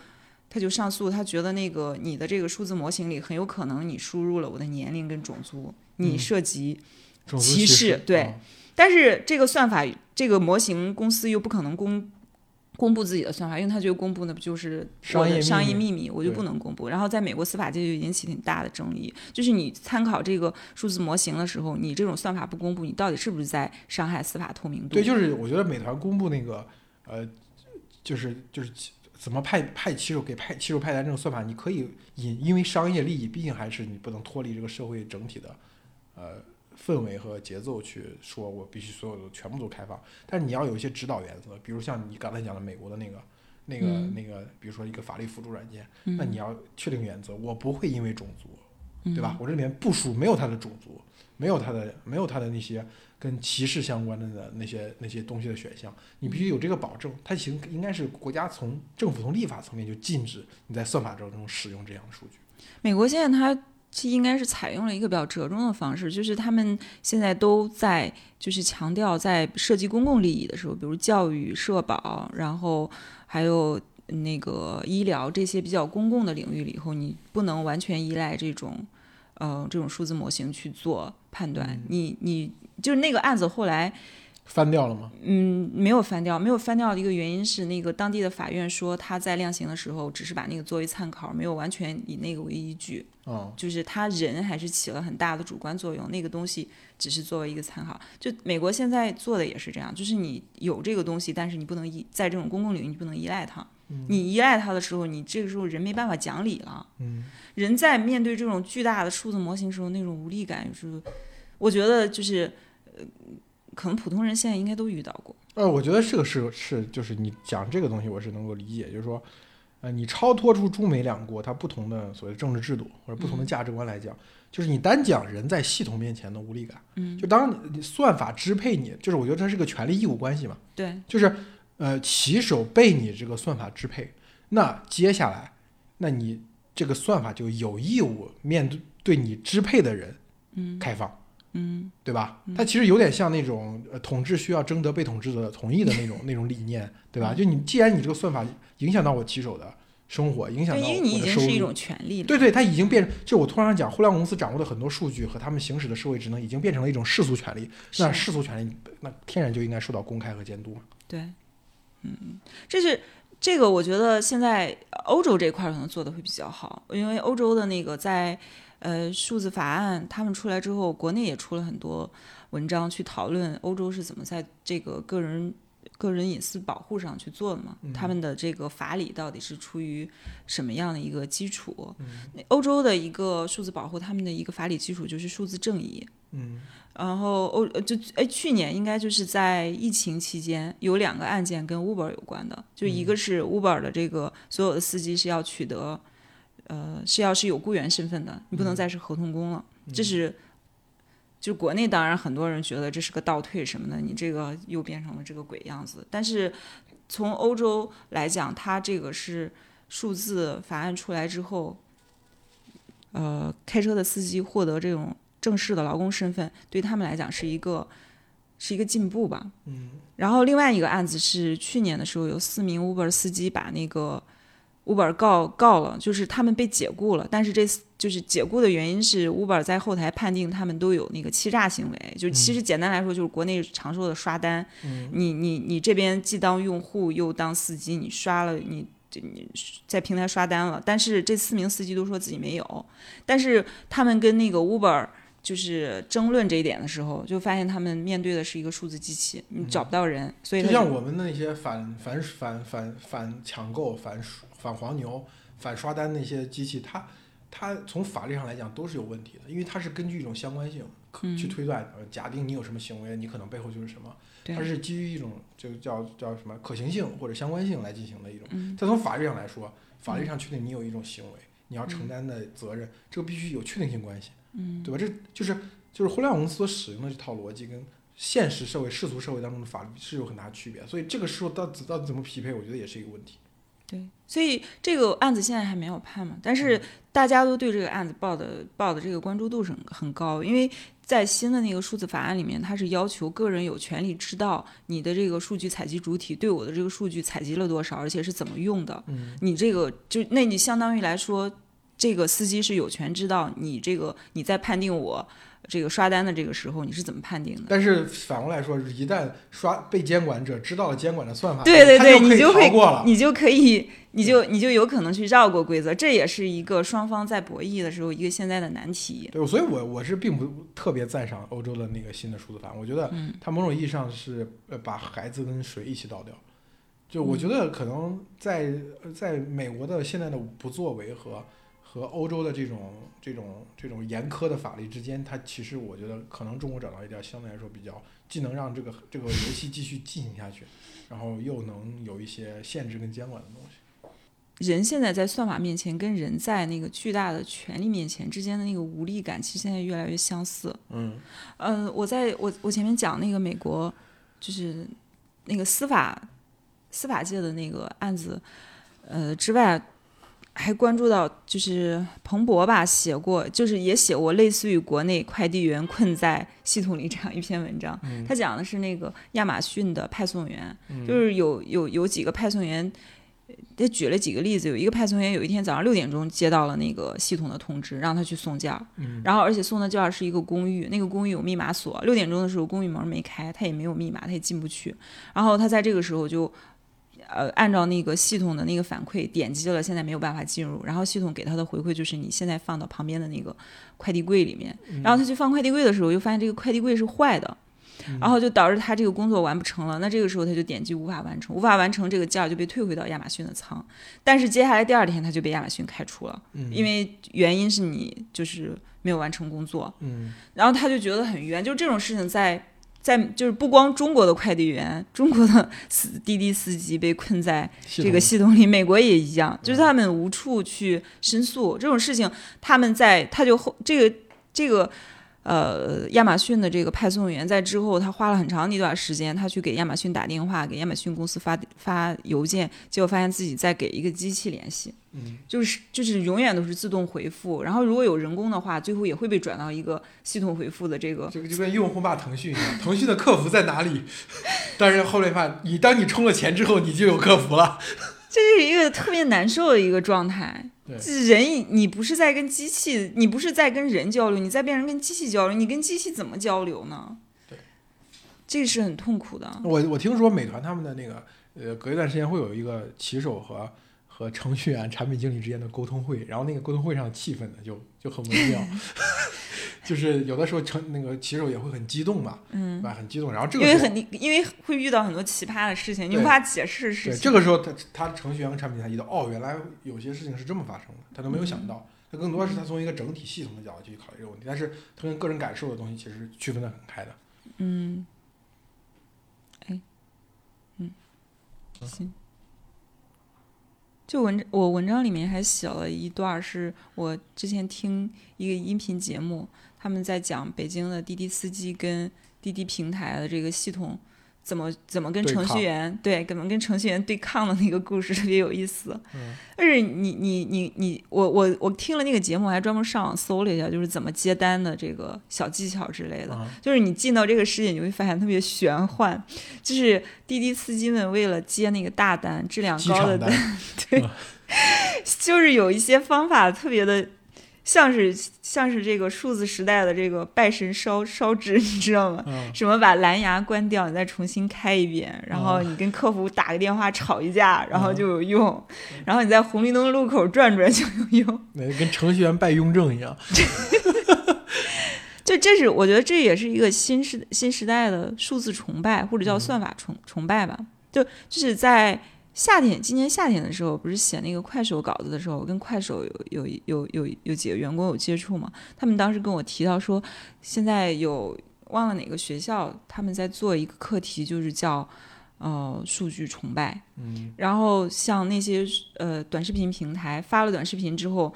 [0.50, 6.80] 他就上诉，他觉得那个你的这个数字模型里很有可能你输入了我的年龄跟种族，你嗯涉及
[7.38, 8.34] 歧视视对啊
[8.76, 12.12] 但是这个算法，这个模型公司又不可能公
[12.78, 16.88] 公布自己的算法，因为他觉得公布那不就是商业商业秘密，我就不能公布。
[16.88, 24.96] 然后在美国司法界就引起挺大的争议，就是你参考这个数字模型的时候，你这种算法不公布，你到底是不是在伤害司法透明度？
[24.96, 26.66] 对，就是我觉得美团公布那个
[27.08, 27.28] 呃，
[28.04, 28.72] 就是就是
[29.18, 35.56] 怎么派派骑手给派骑手派单这种算法，你可以引因为商业利益，毕竟还是你不能脱离这个社会整体的
[36.16, 36.42] 呃
[36.86, 40.00] 氛围和节奏去说，我必须所有的全部都开放。
[40.26, 43.22] 但是你要有一些指导原则，比如像你刚才讲的美国的那个。
[43.68, 48.48] 那个、嗯那个，比如说一个法律辅助软件，嗯那你要确定原则，我不会因为种族，
[49.06, 49.36] 对嗯吧？
[49.40, 51.02] 我这里面部署没有他的种族，
[51.36, 52.86] 没有他的没有他的那些
[53.18, 57.12] 跟歧视相关的的那些那些东西的选项，你必须有这个保证。
[57.24, 62.38] 它行应该是国家从政府从立法层面就禁止你在算法当中使用这样的数据。
[62.84, 63.60] 美国现在它
[63.96, 72.92] 是应该是采用了一个比较折中的方式，就是他们现在都在就是强调在涉及公共利益的时候，比如教育、社保，然后
[73.26, 78.86] 还有那个医疗这些比较公共的领域里以后，你不能完全依赖这种
[79.36, 81.82] 呃这种数字模型去做判断。
[81.88, 82.52] 你你
[82.84, 83.94] 就是那个案子后来
[84.46, 85.12] 翻掉了吗？
[85.22, 98.00] 嗯，没有翻掉，没有翻掉的一个原因是，那个当地的法院说他在量刑的时候只是把那个作为参考，没有完全以那个为依据，哦，就是他人还是起了很大的主观作用，那个东西只是作为一个参考。
[98.20, 103.66] 就美国现在做的也是这样，就是你有这个东西，但是你不能依在这种公共领域，你不能依赖它。
[104.08, 106.84] 你依赖它的时候，你这个时候人没办法讲理了。
[106.98, 111.00] 嗯，人在面对这种巨大的数字模型时候，那种无力感，就是
[111.60, 112.52] 我觉得就是
[112.98, 113.04] 呃，
[113.76, 115.36] 可能普通人现在应该都遇到过。
[115.54, 119.22] 呃，我觉得这个是是就是你讲这个东西，我是能够理解，就是说，
[119.82, 124.18] 呃，你超脱出中美两国它不同的所谓政治制度或者不同的价值观来讲，
[124.52, 131.34] 就是你单讲人在系统面前的无力感，嗯，就当你算法支配你，就是我觉得它是个权利义务关系嘛，对，就是
[131.78, 134.14] 呃，骑手被你这个算法支配，
[134.50, 135.54] 那接下来，
[136.00, 136.42] 那你
[136.74, 140.16] 这个算法就有义务面对对你支配的人
[140.56, 141.08] 嗯开放。
[141.08, 141.25] 嗯
[142.04, 142.42] 对吧？
[142.56, 147.34] 它其实有点像那种呃统治需要征得被统治者同意的那种 那种理念，对吧？
[147.34, 148.46] 就你既然你这个算法
[148.80, 149.74] 影响到我骑手的
[150.08, 152.28] 生活，影响对，到因为你已经是一种权利了。
[152.28, 157.70] 对对，它已经变，就我突然讲，互联网公司掌握的很多数据和他们行使的社会职能，已经变成了一种世俗权利。
[158.00, 160.82] 那世俗权利，那天然就应该受到公开和监督嘛。
[161.08, 161.22] 对，
[162.02, 163.00] 嗯，这是
[163.40, 168.38] 这个，我觉得现在欧洲这块可能做的会比较好，因为欧洲的那个在
[168.86, 172.10] 呃数字法案他们出来之后，国内也出了很多
[172.52, 175.54] 文章去讨论欧洲是怎么在这个个人。
[175.98, 177.78] 个人隐私保护上去做的嘛？
[177.94, 180.10] 他们的这个法理到底是出于
[180.46, 181.96] 什么样的一个基础？
[182.34, 186.06] 那欧洲的一个数字保护，他们的一个法理基础就是数字正义。
[186.32, 186.60] 嗯
[186.94, 195.98] 然后欧呃就哎，去年应该就是在疫情期间有两个案件跟 Uber 有关的，就一个是 Uber 的这个所有的司机是要取得，
[196.68, 200.36] 呃是要是有雇员身份的，你不能再是合同工了，这是。
[201.38, 206.04] 就国内当然很多人觉得这是个倒退什么的，你这个又变成了这个鬼样子。
[206.10, 206.52] 但是
[207.08, 209.52] 从欧洲来讲，它这个是
[209.88, 211.78] 数字法案出来之后，
[213.12, 217.88] 呃，开车的司机获得这种正式的劳工身份，对他们来讲是一个
[218.58, 219.52] 是一个进步吧。
[219.66, 224.24] 嗯然后另外一个案子是去年的时候，有四名 Uber 司机把那个
[224.86, 227.68] Uber 告告了，就是他们被解雇了，但是这
[227.98, 235.10] 就是解雇的原因是 Uber 在后台判定他们都有那个欺诈行为，就其实简单来说就是国内常说的刷单，嗯。
[235.12, 238.88] 你你你这边既当用户又当司机，你刷了你。
[239.08, 239.48] 这你
[239.88, 242.86] 在平台刷单了，但是这四名司机都说自己没有，
[243.26, 245.08] 但是他们跟那个 Uber
[245.42, 254.22] 就是争论这一点的时候，就发现他们面对的是一个数字机器，你找不到人，所以就像我们那些反反反反反抢购、反
[254.66, 255.24] 反黄牛、
[255.60, 257.08] 反刷单那些机器，它
[257.52, 260.84] 它从法律上来讲都是有问题的，因为它是根据一种相关性
[261.38, 264.16] 去推断，假定你有什么行为，你可能背后就是什么。
[264.48, 268.48] 它是基于一种就叫叫什么可行性或者相关性来进行的一种。
[268.76, 274.32] 再从法律上来说，法律上确定你有一种行为，你要承担的责任，这个必须有确定性关系，
[274.84, 274.98] 对吧？
[274.98, 275.58] 这就是
[275.92, 277.84] 就是互联网公司所使用的这套逻辑跟
[278.16, 283.38] 现实社会世俗社会当中的法律是有很大区别，所以这个时候到底到底怎么匹配，我觉得也是一个问题。
[283.88, 290.70] 对，所以这个案子现在还没有判嘛，但是大家都对这个案子报的报的这个关注度是很很高，因为。
[291.06, 299.04] 在新的那个数字法案里面，它是要求个人有权利知道你的这个数据采集主体对我的这个数据采集了多少，而且是怎么用的。
[299.06, 301.48] 嗯，你这个就那你相当于来说，
[301.98, 305.28] 这个司机是有权知道你这个你在判定我。
[305.68, 307.64] 这个刷单的这个时候你是怎么判定的？
[307.68, 312.72] 但是反过来说，一旦刷被监管者知道了监管的算法，对对对，你就会
[313.04, 319.28] 你就可以，你就你就有可能去绕过规则，这也是一个双方在博弈的时候一个现在的难题。
[319.34, 326.32] 对，所以我我是并不特别赞赏欧洲的那个新的数字法，我觉得它某种意义上是呃把孩子跟水一起倒掉。
[327.10, 328.72] 就我觉得可能在
[329.16, 331.44] 在美国的现在的不作为和。
[331.96, 340.66] 和欧洲的这种这种这种严苛的法律之间，它其实我觉得可能中国找到一点相对来说比较既能让这个这个游戏继续进行下去，
[341.08, 343.78] 然后又能有一些限制跟监管的东西。
[344.70, 350.76] 人现在在算法面前，跟人在那个巨大的权力面前之间的那个无力感，其实现在越来越相似。
[350.90, 351.18] 嗯
[351.56, 353.94] 嗯，我在我我前面讲那个美国，
[354.42, 354.86] 就是
[355.46, 356.22] 那个司法
[356.92, 358.42] 司法界的那个案子，
[359.08, 359.82] 呃之外。
[360.58, 368.00] 还关注到，就是彭博吧写过，就是也写过类似于国内快递员困在系统里这样一篇文章。
[368.26, 372.90] 他讲的是那个亚马逊的派送员，就是有有有几个派送员，
[373.76, 374.70] 他举了几个例子。
[374.70, 378.82] 有一个派送员有一天早上六点钟接到了那个系统的通知，让他去送件儿，
[379.26, 382.02] 然后而且送的件儿是一个公寓，那个公寓有密码锁。
[382.06, 384.96] 六点钟的时候公寓门没开，他也没有密码，他也进不去。
[385.34, 386.50] 然后他在这个时候就。
[387.30, 390.84] 呃，按照那个系统的那个反馈，点击了，现在没有办法进入。
[390.84, 393.56] 然后系统给他的回馈就是，你现在放到旁边的那个
[393.98, 394.78] 快递柜里面。
[395.04, 397.58] 然后他去放快递柜的时候，又发现这个快递柜是坏的，
[398.20, 400.00] 然后就导致他这个工作完不成了。
[400.00, 403.84] 那这个时候他就点击无法完成，无法完成这个件儿就被退回到亚马逊的仓。
[404.24, 409.94] 但是接下来第二天他就被亚马逊开除了，因为原因是你就是没有完成工作。
[410.00, 412.64] 嗯，然后他就觉得很冤，就这种事情在。
[413.06, 422.28] 在就是不光中国的快递员，中国的司滴滴司机被困在这个系统里，美国也一样，就是他们无处去申诉这种事情，
[422.60, 424.16] 他们在他就后这个
[424.52, 424.90] 这个。
[425.46, 441.30] 呃，亚马逊的这个派送员在之后，他花了很长一段时间，他去给亚马逊打电话，给亚马逊公司发发邮件，结果发现自己在给一个机器联系，嗯，就是就是永远都是自动回复，然后如果有人工的话，最后也会被转到一个系统回复的这个。
[441.32, 444.02] 这个就跟用户骂腾讯一样，腾讯的客服在哪里？
[444.80, 447.78] 但是后来发现，你当你充了钱之后，你就有客服了。
[448.36, 450.70] 这是一个特别难受的一个状态。
[450.86, 457.16] 人，你不是在跟机器，你不是在跟人交流，你在变成跟机器交流，你跟机器怎么交流呢？
[457.48, 457.58] 对，
[458.46, 459.62] 这是很痛苦的。
[459.64, 463.72] 我我听说美团他们的那个，呃，隔一段时间会有一个骑手和
[464.06, 468.62] 和程序员、产品经理之间的沟通会，然后那个沟通会上气氛呢就就很微妙。
[469.86, 472.94] 就是有的时候成那个骑手也会很激动嘛，嗯，吧？
[472.94, 477.14] 很激动，然后这个因为很因为会遇到很多奇葩的事情，你无法解释事情。
[477.14, 481.88] 对，这个时候他他程序员和产品才意到，哦，原来有些事情是这么发生的，他都没有想到。
[482.12, 487.16] 他更多是他从一个整体系统的角度去考虑这个问题，但是他跟个人感受的东西其实区分的很开的。
[487.58, 488.06] 嗯，
[489.68, 489.80] 哎，
[490.78, 490.92] 嗯，
[491.82, 492.14] 行。
[494.08, 499.48] 就文我文章里面还写了一段，是我之前听一个音频节目。
[499.86, 502.10] 他们在讲北京的滴滴司机跟
[502.42, 503.96] 滴滴平台的这个系统
[504.42, 509.00] 怎么怎么跟程序员对怎么跟程序员对抗的那个故事特别有意思。
[509.14, 516.36] 嗯，但是你你你你我我我听了那个节目，还专门上网搜了一下，就是怎么接单的这个小技巧之类的。
[516.60, 519.24] 就是你进到这个世界，你会发现特别玄幻。
[519.62, 523.32] 就是滴滴司机们为了接那个大单、质量高的单，
[523.88, 524.04] 对，
[525.20, 527.08] 就是有一些方法特别的。
[527.66, 532.24] 像是像是这个数字时代的这个拜神烧烧纸， 你知道吗？
[532.28, 538.64] 嗯，什么把蓝牙关掉，你再重新开一遍，然后你跟客服打个电话吵一架，然后就有用，
[539.04, 541.42] 然后你在红绿灯路口转转就有用。
[541.54, 543.18] 那跟程序员拜雍正一样。
[545.26, 550.56] 就这是我觉得这也是一个新时新时代的数字崇拜，或者叫算法崇崇拜吧。
[550.92, 551.10] 就就
[551.42, 552.00] 是在
[552.36, 558.52] 夏天，今年夏天的时候，不是写那个快手稿子的时候，我跟快手有有有有有几个员工有接触嘛？
[558.76, 560.04] 他们当时跟我提到说，
[560.42, 561.36] 现在有
[561.70, 564.86] 忘了哪个学校，他们在做一个课题，就是叫
[565.38, 566.82] 呃数据崇拜。
[566.98, 568.66] 嗯然后像那些
[568.98, 571.34] 呃短视频平台发了短视频之后，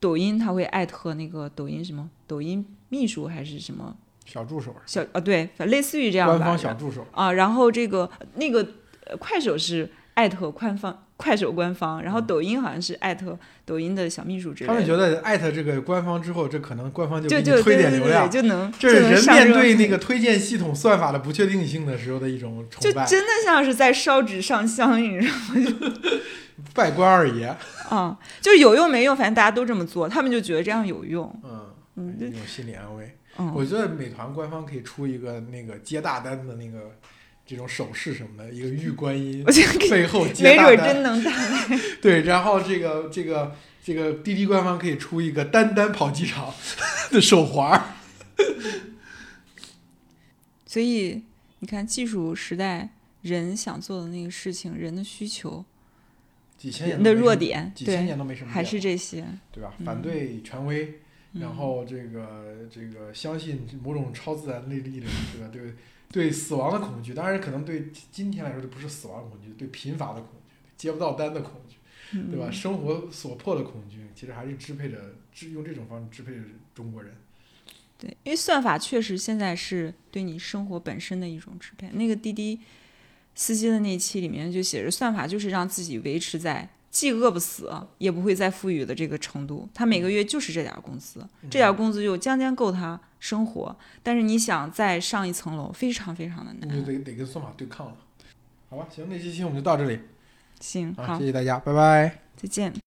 [0.00, 6.36] 抖音他会艾特那个抖音什么抖音秘书还是什么小助手，小啊对，反类似于这样吧。
[6.38, 7.06] 官方小助手。
[7.12, 8.66] 啊，然后这个那个
[9.06, 14.72] 呃快手是艾特官方快手官方，然后抖音好像是艾特抖音的小秘书之类的。
[14.72, 18.30] 他们觉得艾特这个官方之后，这可能官方就就对对点流量。
[18.30, 25.94] 就能这是就能人面对那个推荐系统算法的不确定性的时候的一种就崇拜，真的像是在烧纸上香，你知道吗？
[26.74, 27.46] 拜关二爷。
[27.88, 31.32] 啊， 就是有用没用，反正大家都这么做，他们就觉得这样有用。
[31.44, 33.16] 嗯，嗯一种心理安慰。
[33.36, 36.92] 嗯，我觉得美团官方可以出一个那个接大单的那个
[37.46, 39.44] 这种手势什么的，一个玉观音
[39.90, 40.76] 背后接没准。
[40.78, 41.30] 真能打。
[42.00, 46.54] 对，然后这个这个这个滴滴官方可以出一个单单跑机场
[47.10, 47.84] 的手环儿。
[50.66, 51.22] 所以
[51.60, 52.90] 你看，技术时代
[53.22, 55.64] 人想做的那个事情，人的需求，
[56.58, 59.24] 几千年人的弱点，对，几千年都没什么还是这些。
[59.52, 59.72] 对吧？
[59.78, 61.00] 嗯反对权威，
[61.34, 65.48] 然嗯后这个这个相信某种超自然内力量，对吧？
[65.52, 65.62] 对
[66.14, 71.76] 对死亡的恐惧，当然可能对今天来说就不是死亡恐惧，对贫乏的恐惧，接不到单的恐惧，
[72.30, 72.46] 对吧？
[72.48, 75.16] 嗯生活所迫的恐惧，其实还是支配着，
[75.52, 76.40] 用这种方式支配着
[76.72, 77.16] 中国人。
[77.98, 81.88] 对，因为算法确实现在是对你生活本身的一种支配。
[81.94, 82.60] 那个滴滴
[83.34, 89.68] 司机的那期里面就写着，算法就是让自己维持在既饿不死，也不会再富裕的这个程度。
[89.74, 93.74] 他每个月就是这点儿工资，这点儿工资就将将够他生活。
[94.02, 96.84] 但是你想再上一层楼，非常非常的难。
[96.84, 97.96] 得得跟算法对抗了。
[98.68, 99.98] 好吧，行，那这期我们就到这里
[100.60, 102.18] 行，啊，好谢，谢大家，拜拜。
[102.36, 102.74] 再见。